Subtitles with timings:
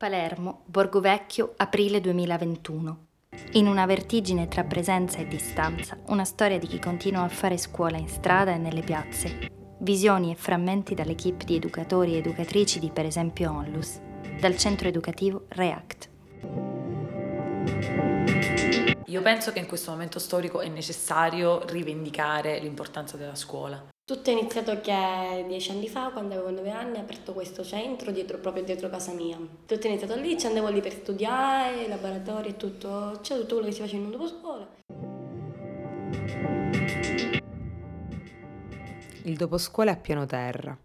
[0.00, 3.06] Palermo, Borgo Vecchio, aprile 2021.
[3.52, 7.98] In una vertigine tra presenza e distanza, una storia di chi continua a fare scuola
[7.98, 9.50] in strada e nelle piazze.
[9.80, 14.00] Visioni e frammenti dall'equipe di educatori e educatrici di per esempio Onlus,
[14.40, 16.08] dal centro educativo REACT.
[19.04, 23.86] Io penso che in questo momento storico è necessario rivendicare l'importanza della scuola.
[24.10, 28.10] Tutto è iniziato che dieci anni fa, quando avevo nove anni, ho aperto questo centro
[28.10, 29.36] dietro, proprio dietro casa mia.
[29.36, 33.68] Tutto è iniziato lì, ci andavo lì per studiare, laboratori e tutto, c'è tutto quello
[33.68, 34.68] che si faceva in un dopo scuola.
[39.22, 40.76] Il doposcuola è a piano terra,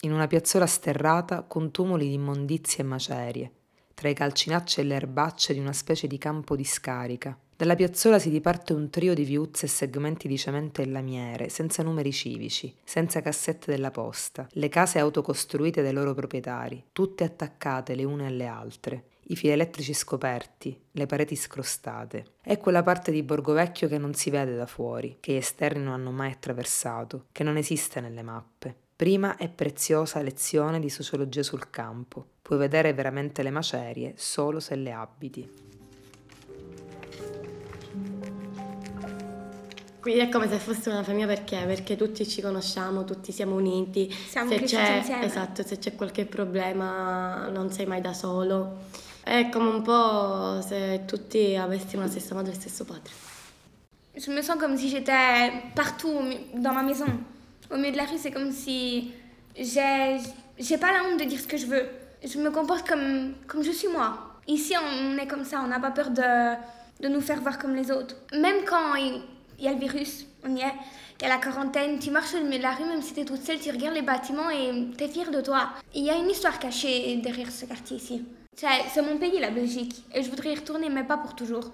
[0.00, 3.52] in una piazzola sterrata con tumuli di immondizie e macerie,
[3.92, 7.38] tra i calcinacci e le erbacce di una specie di campo di scarica.
[7.60, 11.82] Dalla piazzola si diparte un trio di viuzze e segmenti di cemento e lamiere, senza
[11.82, 18.04] numeri civici, senza cassette della posta, le case autocostruite dai loro proprietari, tutte attaccate le
[18.04, 22.28] une alle altre, i fili elettrici scoperti, le pareti scrostate.
[22.40, 25.82] È quella parte di Borgo Vecchio che non si vede da fuori, che gli esterni
[25.84, 28.74] non hanno mai attraversato, che non esiste nelle mappe.
[28.96, 32.24] Prima e preziosa lezione di sociologia sul campo.
[32.40, 35.69] Puoi vedere veramente le macerie solo se le abiti.
[40.00, 41.62] Qui è come se fosse una famiglia perché?
[41.66, 44.10] Perché tutti ci conosciamo, tutti siamo uniti.
[44.10, 45.24] Siamo se c'è, insieme.
[45.26, 48.78] Esatto, se c'è qualche problema non sei mai da solo.
[49.22, 53.12] È come un po' se tutti avessimo la stessa madre e lo stesso padre.
[54.16, 56.18] Je me sens comme si j'étais partout
[56.54, 57.06] dans ma maison.
[57.70, 59.12] Au milieu de la rue, c'est comme si
[59.54, 60.18] j'ai
[60.58, 61.86] j'ai pas la honte de dire ce que je veux.
[62.24, 64.40] Je me comporte comme, comme je suis moi.
[64.46, 66.54] Ici, on est comme ça, on n'a pas peur de,
[67.00, 68.16] de nous faire voir comme les autres.
[68.32, 69.22] Même quand il
[69.60, 70.72] il y a le virus, on y est,
[71.20, 73.20] il y a la quarantaine, tu marches au milieu de la rue, même si tu
[73.20, 75.70] es toute seule, tu regardes les bâtiments et tu es fière de toi.
[75.94, 78.24] Il y a une histoire cachée derrière ce quartier ici.
[78.56, 81.72] C'est mon pays, la Belgique, et je voudrais y retourner, mais pas pour toujours.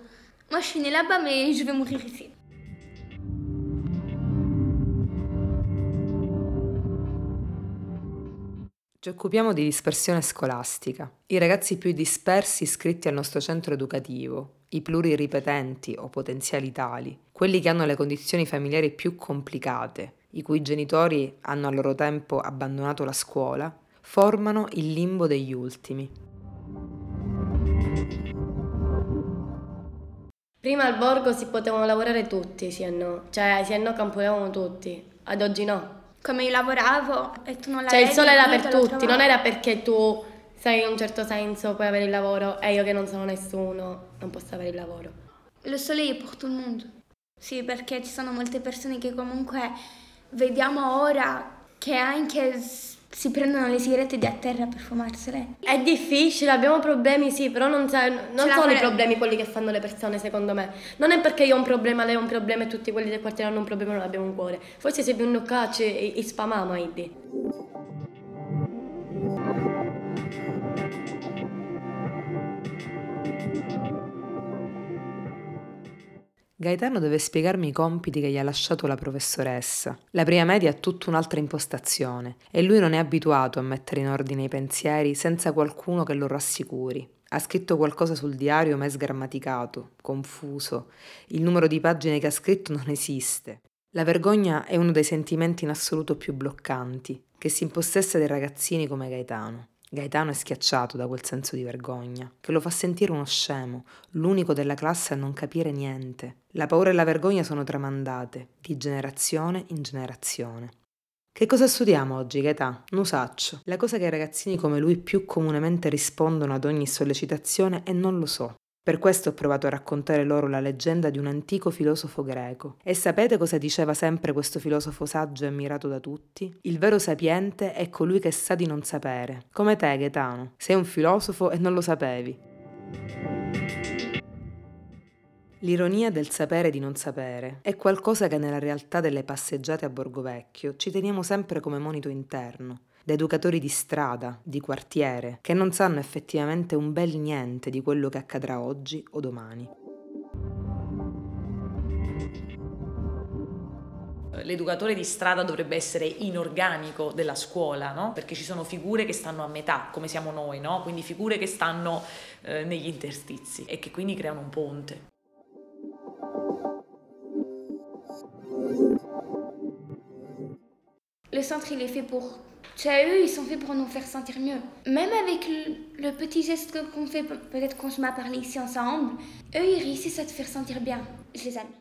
[0.51, 2.31] Moi, je suis née là-bas, mais je vais mourir ici.
[9.01, 11.09] Ci occupiamo di dispersione scolastica.
[11.27, 17.61] I ragazzi più dispersi iscritti al nostro centro educativo, i pluriripetenti o potenziali tali, quelli
[17.61, 23.05] che hanno le condizioni familiari più complicate, i cui genitori hanno a loro tempo abbandonato
[23.05, 26.11] la scuola, formano il limbo degli ultimi.
[30.61, 33.23] Prima al borgo si potevano lavorare tutti, sì e no.
[33.31, 35.01] Cioè, sì e no campovamo tutti.
[35.25, 35.95] Ad oggi no.
[36.21, 39.83] Come io lavoravo e tu non Cioè, il sole era per tutti, non era perché
[39.83, 40.25] tu
[40.67, 44.15] sei in un certo senso, puoi avere il lavoro e io che non sono nessuno
[44.19, 45.13] non posso avere il lavoro.
[45.63, 46.85] Le soleil è per tutto il mondo.
[47.41, 49.61] Sì, perché ci sono molte persone che comunque
[50.31, 55.55] vediamo ora che anche si prendono le sigarette di a terra per fumarsele.
[55.61, 59.71] È difficile, abbiamo problemi, sì, però non, sa- non sono i problemi quelli che fanno
[59.71, 60.73] le persone, secondo me.
[60.97, 63.21] Non è perché io ho un problema, lei ha un problema e tutti quelli del
[63.21, 64.59] quartiere hanno un problema non abbiamo un cuore.
[64.79, 67.15] Forse se vi un cacci e, e spamamo, Ibi.
[76.59, 79.99] Gaetano deve spiegarmi i compiti che gli ha lasciato la professoressa.
[80.13, 84.09] La prima media ha tutta un'altra impostazione e lui non è abituato a mettere in
[84.09, 87.07] ordine i pensieri senza qualcuno che lo rassicuri.
[87.29, 90.93] Ha scritto qualcosa sul diario ma è sgrammaticato, confuso.
[91.27, 93.61] Il numero di pagine che ha scritto non esiste.
[93.91, 98.87] La vergogna è uno dei sentimenti in assoluto più bloccanti, che si impossessa dei ragazzini
[98.87, 99.69] come Gaetano.
[99.97, 104.53] Gaetano è schiacciato da quel senso di vergogna, che lo fa sentire uno scemo, l'unico
[104.53, 106.43] della classe a non capire niente.
[106.53, 110.71] La paura e la vergogna sono tramandate, di generazione in generazione.
[111.33, 112.85] Che cosa studiamo oggi, Gaetà?
[112.91, 113.63] Nusaccio.
[113.65, 118.19] La cosa che i ragazzini come lui più comunemente rispondono ad ogni sollecitazione è non
[118.19, 118.55] lo so.
[118.87, 122.77] Per questo ho provato a raccontare loro la leggenda di un antico filosofo greco.
[122.85, 126.57] E sapete cosa diceva sempre questo filosofo saggio e ammirato da tutti?
[126.61, 129.47] Il vero sapiente è colui che sa di non sapere.
[129.51, 130.53] Come te, Gaetano.
[130.57, 132.39] Sei un filosofo e non lo sapevi.
[135.59, 140.23] L'ironia del sapere di non sapere è qualcosa che nella realtà delle passeggiate a Borgo
[140.23, 145.71] Vecchio ci teniamo sempre come monito interno, da educatori di strada, di quartiere, che non
[145.71, 149.71] sanno effettivamente un bel niente di quello che accadrà oggi o domani.
[154.43, 158.11] L'educatore di strada dovrebbe essere inorganico della scuola, no?
[158.13, 160.83] Perché ci sono figure che stanno a metà, come siamo noi, no?
[160.83, 162.03] Quindi figure che stanno
[162.43, 165.15] eh, negli interstizi e che quindi creano un ponte.
[171.29, 172.45] Le centre, il est fait pour
[172.75, 174.61] Cioè, eux, ils sont faits pour nous faire sentir mieux.
[174.87, 178.59] Même avec le, le petit geste qu'on fait, peut-être qu'on se met à parler ici
[178.59, 179.13] ensemble,
[179.55, 181.01] eux, ils réussissent à te faire sentir bien.
[181.35, 181.73] Je les aime.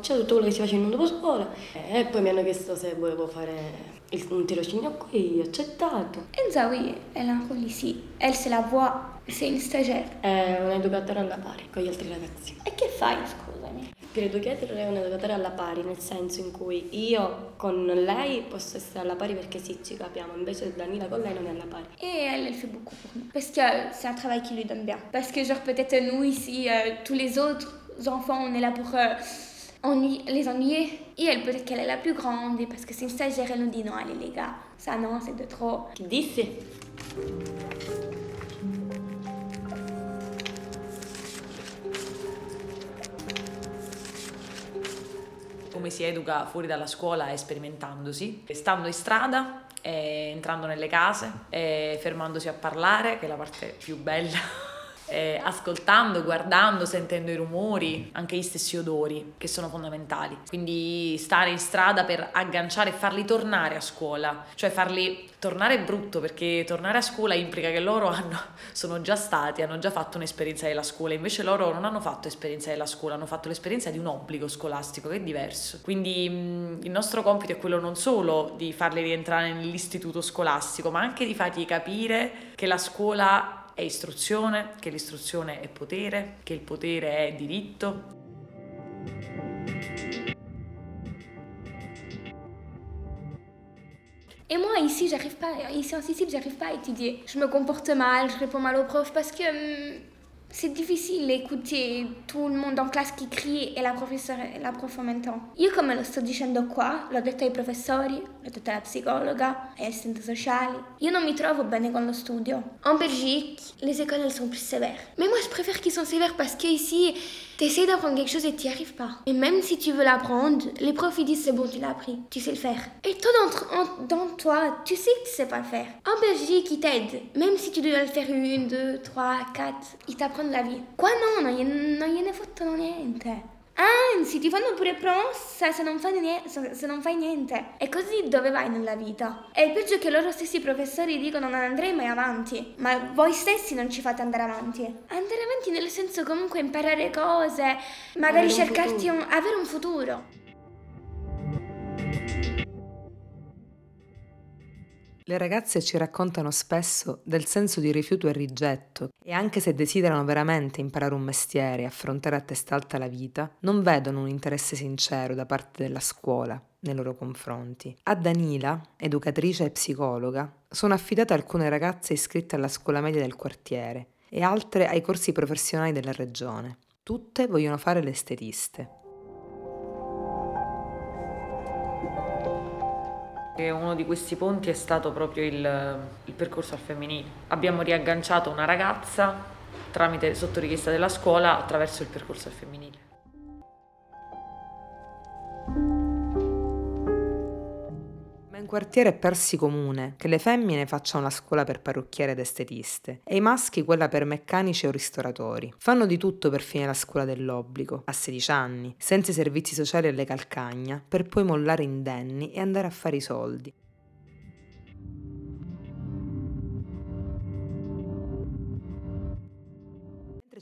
[0.00, 1.48] C'è tutto quello che si faceva dopo scuola
[1.92, 6.26] e poi mi hanno chiesto se volevo fare il, un tirocinio qui, ho accettato.
[6.32, 8.02] Enza, oui, elle a un rôle ici.
[8.18, 9.20] Elle, c'est la voix.
[9.28, 10.18] C'est une stagiaire.
[10.20, 12.56] È un educatore alla pari con gli altri ragazzi.
[12.64, 13.51] E che fai, scusami?
[14.14, 18.42] Il peer educator è un educatore alla pari, nel senso in cui io con lei
[18.42, 21.64] posso essere alla pari perché sì, ci capiamo, invece Danila con lei non è alla
[21.64, 21.84] pari.
[21.98, 23.24] Et elle, elle fait beaucoup pour nous.
[23.32, 24.98] Parce que euh, c'est un travail qui lui donne bien.
[25.12, 27.72] Parce que, genre, peut-être nous ici, euh, tous les autres
[28.06, 29.14] enfants, on est là pour euh,
[30.28, 30.90] les ennuyer.
[31.16, 32.60] Et elle, peut-être qu'elle est la plus grande.
[32.60, 35.20] Et parce que c'est une stagiaire, elle nous dit non, allez, les gars, ça non,
[35.24, 35.86] c'est de trop.
[35.96, 36.50] Che dissi?
[45.82, 51.32] Come si educa fuori dalla scuola è sperimentandosi, stando in strada, eh, entrando nelle case,
[51.48, 54.38] eh, fermandosi a parlare, che è la parte più bella.
[55.12, 60.36] Eh, ascoltando, guardando, sentendo i rumori, anche gli stessi odori che sono fondamentali.
[60.48, 65.82] Quindi stare in strada per agganciare e farli tornare a scuola, cioè farli tornare è
[65.82, 68.38] brutto perché tornare a scuola implica che loro hanno,
[68.72, 72.70] sono già stati, hanno già fatto un'esperienza della scuola, invece loro non hanno fatto esperienza
[72.70, 75.80] della scuola, hanno fatto l'esperienza di un obbligo scolastico che è diverso.
[75.82, 81.00] Quindi mh, il nostro compito è quello non solo di farli rientrare nell'istituto scolastico, ma
[81.00, 86.60] anche di fargli capire che la scuola è istruzione, che l'istruzione è potere, che il
[86.60, 88.20] potere è diritto.
[94.46, 97.22] Et moi, ici, j'arrive pas, ici en Sicile, j'arrive pas à étudier.
[97.26, 100.11] Je me comporte mal, je réponds mal aux profs parce que hum,
[100.52, 103.94] c'est difficile d'écouter tout il mondo in classe che crie e la
[104.60, 105.40] la prof en même temps.
[105.56, 109.86] Io come lo sto dicendo qua, l'ho detto ai professori, l'ho detto alla psicologa, agli
[109.86, 110.76] assistenti sociali.
[110.98, 112.62] Io non mi trovo bene con lo studio.
[112.84, 115.00] En Belgique, les écoles elles sont plus sévères.
[115.16, 117.14] Mais moi je préfère qu'ils sont sévères parce que ici,
[117.62, 119.10] t'essayes d'apprendre quelque chose et t'y arrives pas.
[119.24, 122.40] Et même si tu veux l'apprendre, les profs disent c'est bon, tu l'as appris, tu
[122.40, 122.80] sais le faire.
[123.08, 125.86] Et toi dans, dans toi, tu sais que tu sais pas le faire.
[126.04, 127.22] En Belgique, ils t'aident.
[127.36, 130.80] Même si tu dois le faire une, deux, trois, quatre, ils t'apprennent la vie.
[130.96, 133.28] Qua no, non gliene, non gliene fottono niente.
[133.74, 137.70] Anzi, ti fanno pure promossa se non, fai niente, se non fai niente.
[137.78, 139.48] E così dove vai nella vita?
[139.52, 142.74] E il peggio è che loro stessi professori dicono non andrei mai avanti.
[142.76, 144.82] Ma voi stessi non ci fate andare avanti.
[144.82, 147.76] Andare avanti nel senso comunque imparare cose,
[148.16, 150.40] magari Avere cercarti un, avere un futuro.
[155.24, 160.24] Le ragazze ci raccontano spesso del senso di rifiuto e rigetto e anche se desiderano
[160.24, 164.74] veramente imparare un mestiere e affrontare a testa alta la vita, non vedono un interesse
[164.74, 167.96] sincero da parte della scuola nei loro confronti.
[168.04, 174.08] A Danila, educatrice e psicologa, sono affidate alcune ragazze iscritte alla scuola media del quartiere
[174.28, 176.78] e altre ai corsi professionali della regione.
[177.02, 178.14] Tutte vogliono fare le
[183.54, 187.28] E uno di questi ponti è stato proprio il, il percorso al femminile.
[187.48, 189.50] Abbiamo riagganciato una ragazza
[189.90, 193.01] tramite sotto richiesta della scuola attraverso il percorso al femminile.
[198.72, 203.36] Quartiere è persi comune che le femmine facciano la scuola per parrucchiere ed estetiste e
[203.36, 205.70] i maschi quella per meccanici o ristoratori.
[205.76, 210.08] Fanno di tutto per finire la scuola dell'obbligo, a 16 anni, senza i servizi sociali
[210.08, 213.70] alle calcagna, per poi mollare indenni e andare a fare i soldi.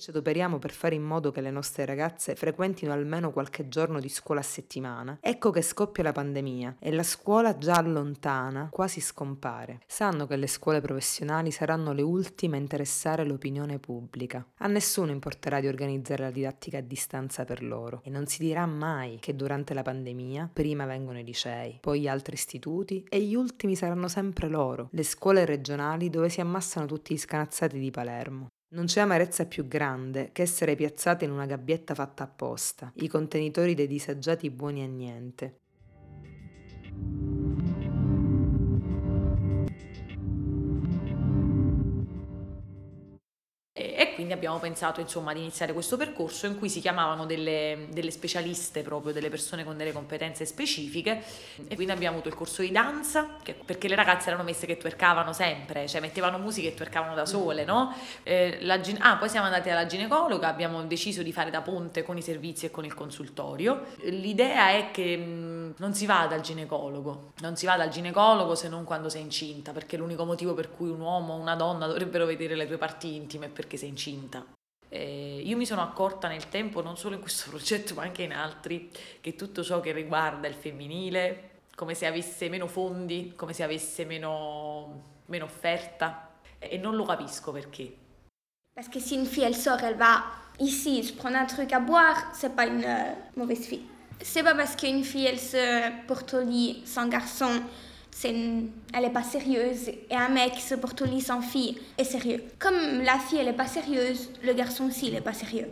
[0.01, 4.09] Ci adoperiamo per fare in modo che le nostre ragazze frequentino almeno qualche giorno di
[4.09, 9.81] scuola a settimana, ecco che scoppia la pandemia e la scuola già lontana quasi scompare.
[9.87, 14.45] Sanno che le scuole professionali saranno le ultime a interessare l'opinione pubblica.
[14.59, 18.65] A nessuno importerà di organizzare la didattica a distanza per loro e non si dirà
[18.65, 23.35] mai che durante la pandemia prima vengono i licei, poi gli altri istituti e gli
[23.35, 28.49] ultimi saranno sempre loro, le scuole regionali dove si ammassano tutti gli scanazzati di Palermo.
[28.73, 33.75] Non c'è amarezza più grande che essere piazzate in una gabbietta fatta apposta, i contenitori
[33.75, 35.59] dei disagiati buoni a niente.
[43.73, 48.11] E, quindi abbiamo pensato insomma di iniziare questo percorso in cui si chiamavano delle, delle
[48.11, 51.23] specialiste proprio, delle persone con delle competenze specifiche
[51.69, 54.77] e quindi abbiamo avuto il corso di danza che, perché le ragazze erano messe che
[54.77, 57.95] twercavano sempre, cioè mettevano musica e twercavano da sole, no?
[58.25, 62.17] Eh, la, ah, poi siamo andati alla ginecologa, abbiamo deciso di fare da ponte con
[62.17, 63.85] i servizi e con il consultorio.
[64.03, 68.69] L'idea è che mh, non si va dal ginecologo, non si va dal ginecologo se
[68.69, 72.27] non quando sei incinta, perché l'unico motivo per cui un uomo o una donna dovrebbero
[72.27, 74.45] vedere le tue parti intime è perché sei incinta.
[74.89, 78.33] Eh, io mi sono accorta nel tempo, non solo in questo progetto ma anche in
[78.33, 78.91] altri,
[79.21, 84.05] che tutto ciò che riguarda il femminile, come se avesse meno fondi, come se avesse
[84.05, 87.97] meno, meno offerta, e non lo capisco perché.
[88.75, 90.25] Parce que si une fille elle sort, elle va
[90.59, 92.87] ici se prendre un truc à boire, c'est pas une
[93.37, 93.85] mauvaise fille.
[94.23, 97.63] C'est pas parce qu'une fille elle se porte au lit sans garçon,
[98.11, 98.35] c'est
[98.93, 102.43] elle est pas sérieuse, et un mec se porte au lit sans fille est sérieux.
[102.59, 105.69] Comme la fille elle est pas sérieuse, le garçon aussi il est pas sérieux.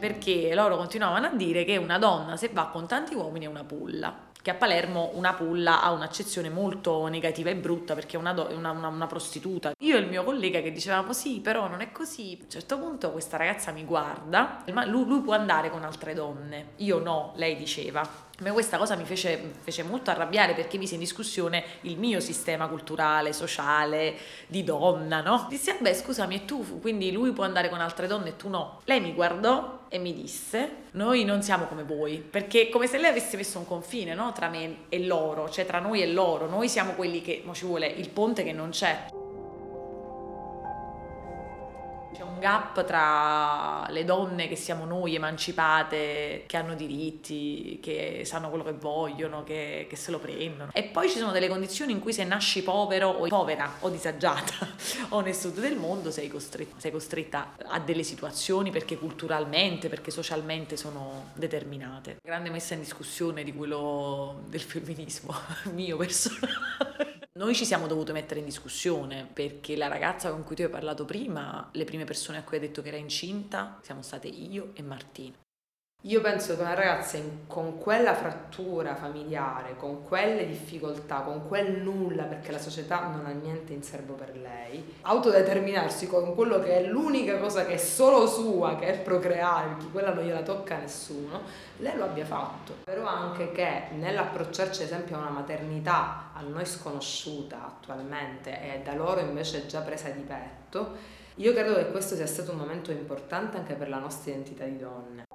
[0.00, 3.64] Perché loro continuavano a dire che una donna se va con tanti uomini è una
[3.64, 4.27] pulla.
[4.40, 8.48] Che a Palermo una pulla ha un'accezione molto negativa e brutta perché è una, do-
[8.54, 9.72] una- una- una prostituta.
[9.80, 12.36] Io e il mio collega che dicevamo sì, però non è così.
[12.40, 16.14] A un certo punto questa ragazza mi guarda, ma lui, lui può andare con altre
[16.14, 16.72] donne.
[16.76, 18.26] Io no, lei diceva.
[18.40, 22.20] A me questa cosa mi fece, fece molto arrabbiare perché mise in discussione il mio
[22.20, 24.14] sistema culturale, sociale,
[24.46, 25.46] di donna, no?
[25.48, 26.80] Dissi, vabbè scusami, e tu?
[26.80, 28.80] Quindi lui può andare con altre donne e tu no?
[28.84, 33.10] Lei mi guardò e mi disse, noi non siamo come voi, perché come se lei
[33.10, 34.30] avesse messo un confine, no?
[34.32, 37.66] Tra me e loro, cioè tra noi e loro, noi siamo quelli che, ma ci
[37.66, 39.06] vuole il ponte che non c'è.
[42.38, 48.72] Gap tra le donne che siamo noi emancipate, che hanno diritti, che sanno quello che
[48.72, 50.70] vogliono, che, che se lo prendono.
[50.72, 54.68] E poi ci sono delle condizioni in cui se nasci povero o povera o disagiata
[55.10, 60.10] o nel sud del mondo sei costretta, sei costretta a delle situazioni perché culturalmente, perché
[60.10, 62.18] socialmente sono determinate.
[62.22, 65.34] Grande messa in discussione di quello del femminismo
[65.72, 67.07] mio personale.
[67.38, 71.04] Noi ci siamo dovute mettere in discussione perché la ragazza con cui tu hai parlato
[71.04, 74.82] prima, le prime persone a cui hai detto che era incinta, siamo state io e
[74.82, 75.36] Martina.
[76.02, 82.22] Io penso che una ragazza con quella frattura familiare, con quelle difficoltà, con quel nulla,
[82.22, 86.86] perché la società non ha niente in serbo per lei, autodeterminarsi con quello che è
[86.86, 90.78] l'unica cosa che è solo sua, che è procreare, perché quella non gliela tocca a
[90.78, 91.40] nessuno,
[91.78, 92.74] lei lo abbia fatto.
[92.84, 98.94] Però anche che nell'approcciarci ad esempio a una maternità a noi sconosciuta attualmente e da
[98.94, 100.94] loro invece già presa di petto,
[101.34, 104.78] io credo che questo sia stato un momento importante anche per la nostra identità di
[104.78, 105.27] donne.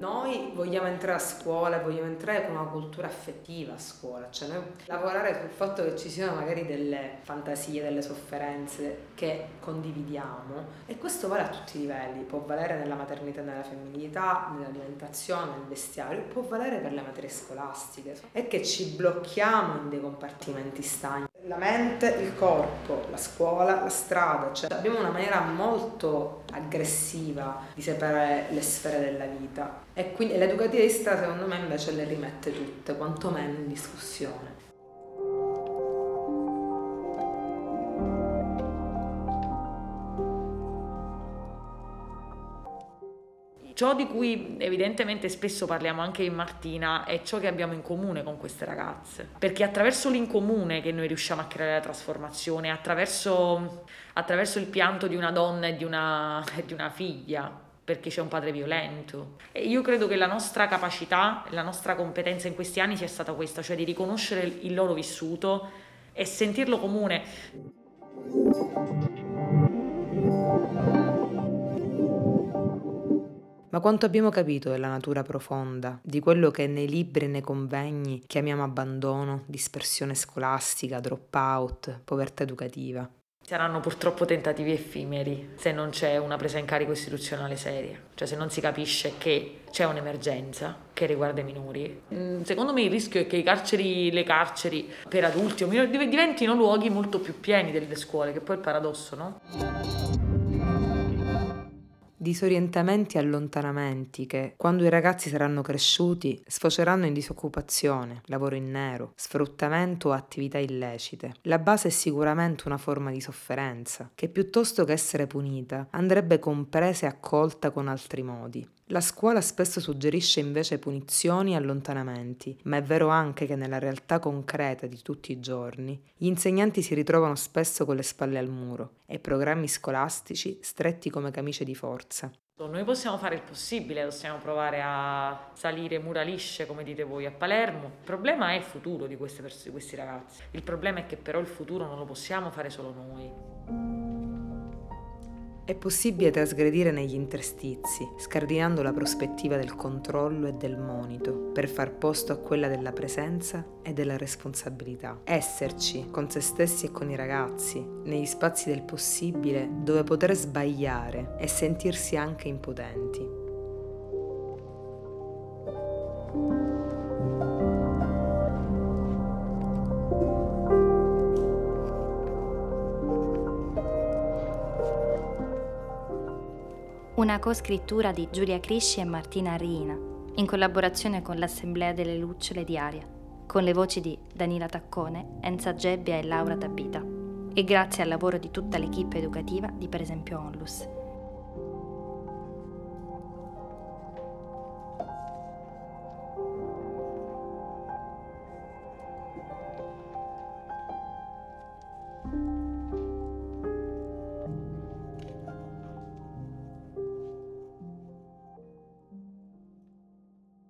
[0.00, 4.62] Noi vogliamo entrare a scuola, vogliamo entrare con una cultura affettiva a scuola, cioè noi
[4.86, 11.28] lavorare sul fatto che ci siano magari delle fantasie, delle sofferenze che condividiamo e questo
[11.28, 16.40] vale a tutti i livelli, può valere nella maternità nella femminilità, nell'alimentazione, nel vestiario, può
[16.40, 18.18] valere per le materie scolastiche.
[18.32, 21.29] È che ci blocchiamo in dei compartimenti stagni.
[21.50, 27.82] La mente, il corpo, la scuola, la strada, cioè abbiamo una maniera molto aggressiva di
[27.82, 32.52] separare le sfere della vita e quindi l'educativa di strada secondo me invece le rimette
[32.52, 34.69] tutte, quantomeno in discussione.
[43.80, 48.22] Ciò di cui evidentemente spesso parliamo anche in Martina è ciò che abbiamo in comune
[48.22, 54.58] con queste ragazze, perché attraverso l'incomune che noi riusciamo a creare la trasformazione, attraverso, attraverso
[54.58, 57.50] il pianto di una donna e di una, di una figlia,
[57.82, 59.36] perché c'è un padre violento.
[59.50, 63.32] E io credo che la nostra capacità, la nostra competenza in questi anni sia stata
[63.32, 65.70] questa, cioè di riconoscere il loro vissuto
[66.12, 67.22] e sentirlo comune.
[73.70, 78.20] Ma quanto abbiamo capito della natura profonda, di quello che nei libri e nei convegni
[78.26, 83.08] chiamiamo abbandono, dispersione scolastica, drop out, povertà educativa?
[83.42, 88.36] Saranno purtroppo tentativi effimeri se non c'è una presa in carico istituzionale seria, cioè se
[88.36, 92.02] non si capisce che c'è un'emergenza che riguarda i minori.
[92.12, 96.08] Mm, Secondo me il rischio è che carceri, le carceri per adulti o minori div-
[96.08, 99.40] diventino luoghi molto più pieni delle scuole, che poi è il paradosso, no?
[102.20, 109.12] Disorientamenti e allontanamenti che, quando i ragazzi saranno cresciuti, sfoceranno in disoccupazione, lavoro in nero,
[109.14, 111.36] sfruttamento o attività illecite.
[111.42, 117.06] La base è sicuramente una forma di sofferenza, che piuttosto che essere punita, andrebbe compresa
[117.06, 118.68] e accolta con altri modi.
[118.90, 124.18] La scuola spesso suggerisce invece punizioni e allontanamenti, ma è vero anche che nella realtà
[124.18, 128.94] concreta di tutti i giorni gli insegnanti si ritrovano spesso con le spalle al muro
[129.06, 132.32] e programmi scolastici stretti come camicie di forza.
[132.56, 137.30] Noi possiamo fare il possibile, possiamo provare a salire mura lisce, come dite voi, a
[137.30, 137.84] Palermo.
[137.86, 140.42] Il problema è il futuro di, pers- di questi ragazzi.
[140.50, 143.99] Il problema è che però il futuro non lo possiamo fare solo noi.
[145.70, 151.92] È possibile trasgredire negli interstizi, scardinando la prospettiva del controllo e del monito, per far
[151.92, 155.20] posto a quella della presenza e della responsabilità.
[155.22, 161.36] Esserci con se stessi e con i ragazzi, negli spazi del possibile dove poter sbagliare
[161.38, 163.29] e sentirsi anche impotenti.
[177.30, 179.96] Una coscrittura di Giulia Crisci e Martina Rina,
[180.34, 183.06] in collaborazione con l'Assemblea delle Lucciole di Aria,
[183.46, 187.00] con le voci di Danila Taccone, Enza Gebbia e Laura Tabita,
[187.54, 190.99] e grazie al lavoro di tutta l'equipe educativa di Per esempio Onlus.